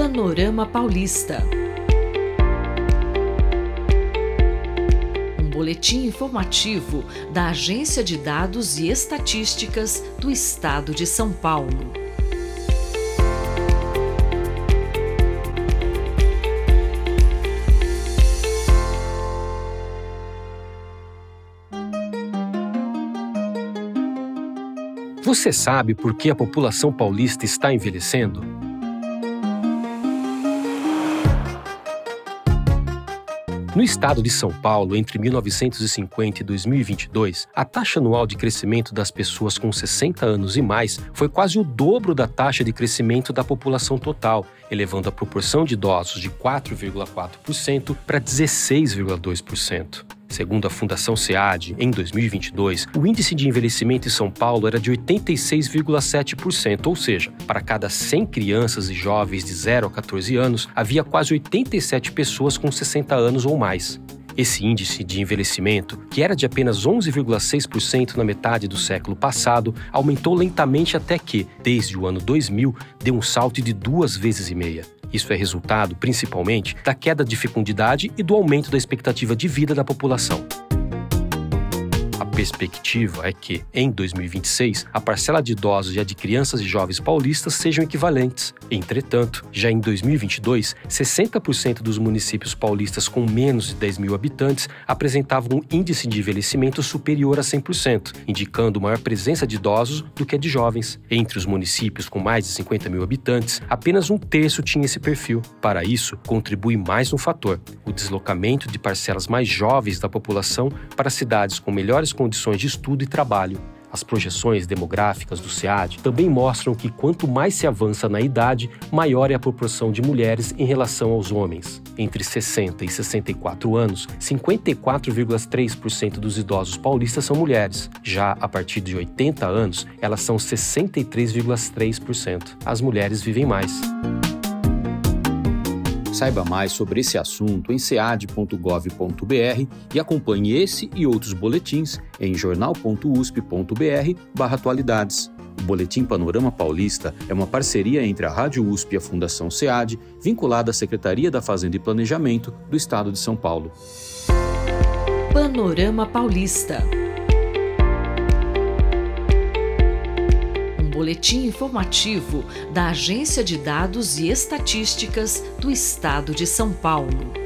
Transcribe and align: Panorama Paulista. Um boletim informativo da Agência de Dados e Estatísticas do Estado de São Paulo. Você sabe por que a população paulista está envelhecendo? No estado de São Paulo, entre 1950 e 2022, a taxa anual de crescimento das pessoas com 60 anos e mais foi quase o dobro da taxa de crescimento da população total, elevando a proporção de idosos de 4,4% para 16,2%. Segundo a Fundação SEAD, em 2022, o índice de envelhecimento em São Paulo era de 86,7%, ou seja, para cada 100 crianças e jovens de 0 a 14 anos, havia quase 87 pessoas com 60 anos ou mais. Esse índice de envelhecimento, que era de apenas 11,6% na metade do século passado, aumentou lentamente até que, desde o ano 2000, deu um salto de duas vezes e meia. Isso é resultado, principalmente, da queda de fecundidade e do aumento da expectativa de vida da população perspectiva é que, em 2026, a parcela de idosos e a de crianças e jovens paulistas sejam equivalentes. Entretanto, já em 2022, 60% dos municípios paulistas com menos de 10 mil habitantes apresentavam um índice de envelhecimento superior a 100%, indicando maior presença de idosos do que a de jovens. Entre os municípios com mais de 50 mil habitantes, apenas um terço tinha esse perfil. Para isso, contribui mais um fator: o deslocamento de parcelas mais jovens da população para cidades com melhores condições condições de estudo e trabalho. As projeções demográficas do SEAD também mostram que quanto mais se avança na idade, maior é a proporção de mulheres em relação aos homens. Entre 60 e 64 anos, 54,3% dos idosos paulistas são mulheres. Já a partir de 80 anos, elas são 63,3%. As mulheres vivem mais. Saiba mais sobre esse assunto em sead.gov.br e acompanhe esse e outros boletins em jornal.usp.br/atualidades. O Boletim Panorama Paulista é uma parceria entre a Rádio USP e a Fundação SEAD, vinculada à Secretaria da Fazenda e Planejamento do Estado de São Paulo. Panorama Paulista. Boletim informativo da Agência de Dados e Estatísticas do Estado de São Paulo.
Panorama 0.00 0.64
Paulista. 0.64 1.42
Um 5.42 5.50
boletim 5.50 6.06
informativo 6.06 7.04
da 7.32 7.48
Agência 7.48 8.04
de 8.04 8.16
Dados 8.16 8.78
e 8.78 8.88
Estatísticas 8.88 10.04
do 10.20 10.30
Estado 10.30 10.94
de 10.94 11.04
São 11.04 11.32
Paulo. 11.32 11.92
Você 25.24 25.52
sabe 25.52 25.92
por 25.92 26.14
que 26.14 26.30
a 26.30 26.36
população 26.36 26.92
paulista 26.92 27.44
está 27.44 27.74
envelhecendo? 27.74 28.67
No 33.78 33.84
estado 33.84 34.20
de 34.20 34.28
São 34.28 34.50
Paulo, 34.50 34.96
entre 34.96 35.20
1950 35.20 36.40
e 36.40 36.44
2022, 36.44 37.46
a 37.54 37.64
taxa 37.64 38.00
anual 38.00 38.26
de 38.26 38.34
crescimento 38.34 38.92
das 38.92 39.12
pessoas 39.12 39.56
com 39.56 39.70
60 39.70 40.26
anos 40.26 40.56
e 40.56 40.62
mais 40.62 40.98
foi 41.12 41.28
quase 41.28 41.60
o 41.60 41.62
dobro 41.62 42.12
da 42.12 42.26
taxa 42.26 42.64
de 42.64 42.72
crescimento 42.72 43.32
da 43.32 43.44
população 43.44 43.96
total, 43.96 44.44
elevando 44.68 45.08
a 45.08 45.12
proporção 45.12 45.64
de 45.64 45.74
idosos 45.74 46.20
de 46.20 46.28
4,4% 46.28 47.96
para 48.04 48.20
16,2%. 48.20 50.17
Segundo 50.28 50.66
a 50.66 50.70
Fundação 50.70 51.16
SEAD, 51.16 51.74
em 51.78 51.90
2022, 51.90 52.86
o 52.96 53.06
índice 53.06 53.34
de 53.34 53.48
envelhecimento 53.48 54.06
em 54.06 54.10
São 54.10 54.30
Paulo 54.30 54.66
era 54.66 54.78
de 54.78 54.92
86,7%, 54.92 56.86
ou 56.86 56.94
seja, 56.94 57.32
para 57.46 57.62
cada 57.62 57.88
100 57.88 58.26
crianças 58.26 58.90
e 58.90 58.94
jovens 58.94 59.44
de 59.44 59.54
0 59.54 59.86
a 59.86 59.90
14 59.90 60.36
anos, 60.36 60.68
havia 60.76 61.02
quase 61.02 61.32
87 61.32 62.12
pessoas 62.12 62.58
com 62.58 62.70
60 62.70 63.14
anos 63.14 63.46
ou 63.46 63.56
mais. 63.56 63.98
Esse 64.38 64.64
índice 64.64 65.02
de 65.02 65.20
envelhecimento, 65.20 65.98
que 66.08 66.22
era 66.22 66.36
de 66.36 66.46
apenas 66.46 66.86
11,6% 66.86 68.14
na 68.14 68.22
metade 68.22 68.68
do 68.68 68.76
século 68.76 69.16
passado, 69.16 69.74
aumentou 69.90 70.32
lentamente 70.32 70.96
até 70.96 71.18
que, 71.18 71.44
desde 71.60 71.98
o 71.98 72.06
ano 72.06 72.20
2000, 72.20 72.72
deu 73.02 73.16
um 73.16 73.22
salto 73.22 73.60
de 73.60 73.72
duas 73.72 74.16
vezes 74.16 74.48
e 74.48 74.54
meia. 74.54 74.86
Isso 75.12 75.32
é 75.32 75.36
resultado, 75.36 75.96
principalmente, 75.96 76.76
da 76.84 76.94
queda 76.94 77.24
de 77.24 77.34
fecundidade 77.34 78.12
e 78.16 78.22
do 78.22 78.36
aumento 78.36 78.70
da 78.70 78.78
expectativa 78.78 79.34
de 79.34 79.48
vida 79.48 79.74
da 79.74 79.82
população 79.82 80.46
perspectiva 82.26 83.28
é 83.28 83.32
que, 83.32 83.64
em 83.72 83.90
2026, 83.90 84.86
a 84.92 85.00
parcela 85.00 85.42
de 85.42 85.52
idosos 85.52 85.94
e 85.94 86.00
a 86.00 86.04
de 86.04 86.14
crianças 86.14 86.60
e 86.60 86.64
jovens 86.64 87.00
paulistas 87.00 87.54
sejam 87.54 87.84
equivalentes. 87.84 88.54
Entretanto, 88.70 89.44
já 89.52 89.70
em 89.70 89.80
2022, 89.80 90.74
60% 90.88 91.82
dos 91.82 91.98
municípios 91.98 92.54
paulistas 92.54 93.08
com 93.08 93.26
menos 93.26 93.68
de 93.68 93.74
10 93.74 93.98
mil 93.98 94.14
habitantes 94.14 94.68
apresentavam 94.86 95.58
um 95.58 95.76
índice 95.76 96.06
de 96.06 96.18
envelhecimento 96.18 96.82
superior 96.82 97.38
a 97.38 97.42
100%, 97.42 98.14
indicando 98.26 98.80
maior 98.80 98.98
presença 98.98 99.46
de 99.46 99.56
idosos 99.56 100.02
do 100.14 100.26
que 100.26 100.34
a 100.34 100.38
de 100.38 100.48
jovens. 100.48 101.00
Entre 101.10 101.38
os 101.38 101.46
municípios 101.46 102.08
com 102.08 102.18
mais 102.18 102.44
de 102.44 102.50
50 102.52 102.88
mil 102.88 103.02
habitantes, 103.02 103.62
apenas 103.68 104.10
um 104.10 104.18
terço 104.18 104.62
tinha 104.62 104.84
esse 104.84 104.98
perfil. 104.98 105.42
Para 105.60 105.84
isso, 105.84 106.16
contribui 106.26 106.76
mais 106.76 107.12
um 107.12 107.18
fator: 107.18 107.60
o 107.84 107.92
deslocamento 107.92 108.68
de 108.68 108.78
parcelas 108.78 109.26
mais 109.26 109.48
jovens 109.48 109.98
da 109.98 110.08
população 110.08 110.70
para 110.96 111.10
cidades 111.10 111.58
com 111.58 111.70
melhores 111.70 112.07
condições 112.12 112.38
condições 112.38 112.60
de 112.60 112.66
estudo 112.66 113.02
e 113.02 113.06
trabalho. 113.06 113.58
As 113.90 114.02
projeções 114.02 114.66
demográficas 114.66 115.40
do 115.40 115.48
SEAD 115.48 116.00
também 116.00 116.28
mostram 116.28 116.74
que 116.74 116.90
quanto 116.90 117.26
mais 117.26 117.54
se 117.54 117.66
avança 117.66 118.06
na 118.06 118.20
idade, 118.20 118.68
maior 118.92 119.30
é 119.30 119.34
a 119.34 119.38
proporção 119.38 119.90
de 119.90 120.02
mulheres 120.02 120.54
em 120.58 120.66
relação 120.66 121.10
aos 121.10 121.32
homens. 121.32 121.82
Entre 121.96 122.22
60 122.22 122.84
e 122.84 122.88
64 122.88 123.76
anos, 123.76 124.06
54,3% 124.20 126.18
dos 126.18 126.36
idosos 126.36 126.76
paulistas 126.76 127.24
são 127.24 127.34
mulheres. 127.34 127.88
Já 128.02 128.36
a 128.38 128.46
partir 128.46 128.82
de 128.82 128.94
80 128.94 129.46
anos, 129.46 129.86
elas 130.02 130.20
são 130.20 130.36
63,3%. 130.36 132.58
As 132.66 132.82
mulheres 132.82 133.22
vivem 133.22 133.46
mais. 133.46 133.80
Saiba 136.18 136.44
mais 136.44 136.72
sobre 136.72 136.98
esse 136.98 137.16
assunto 137.16 137.72
em 137.72 137.78
sead.gov.br 137.78 139.66
e 139.94 140.00
acompanhe 140.00 140.60
esse 140.60 140.90
e 140.96 141.06
outros 141.06 141.32
boletins 141.32 142.00
em 142.18 142.34
jornal.usp.br/atualidades. 142.34 145.30
O 145.60 145.62
Boletim 145.62 146.04
Panorama 146.04 146.50
Paulista 146.50 147.14
é 147.28 147.34
uma 147.34 147.46
parceria 147.46 148.04
entre 148.04 148.26
a 148.26 148.30
Rádio 148.30 148.68
USP 148.68 148.94
e 148.94 148.96
a 148.96 149.00
Fundação 149.00 149.48
SEAD, 149.48 149.96
vinculada 150.20 150.72
à 150.72 150.74
Secretaria 150.74 151.30
da 151.30 151.40
Fazenda 151.40 151.76
e 151.76 151.78
Planejamento 151.78 152.52
do 152.68 152.76
Estado 152.76 153.12
de 153.12 153.18
São 153.20 153.36
Paulo. 153.36 153.70
Panorama 155.32 156.04
Paulista. 156.04 156.82
Boletim 160.98 161.46
informativo 161.46 162.44
da 162.72 162.88
Agência 162.88 163.44
de 163.44 163.56
Dados 163.56 164.18
e 164.18 164.30
Estatísticas 164.30 165.44
do 165.60 165.70
Estado 165.70 166.34
de 166.34 166.44
São 166.44 166.72
Paulo. 166.72 167.37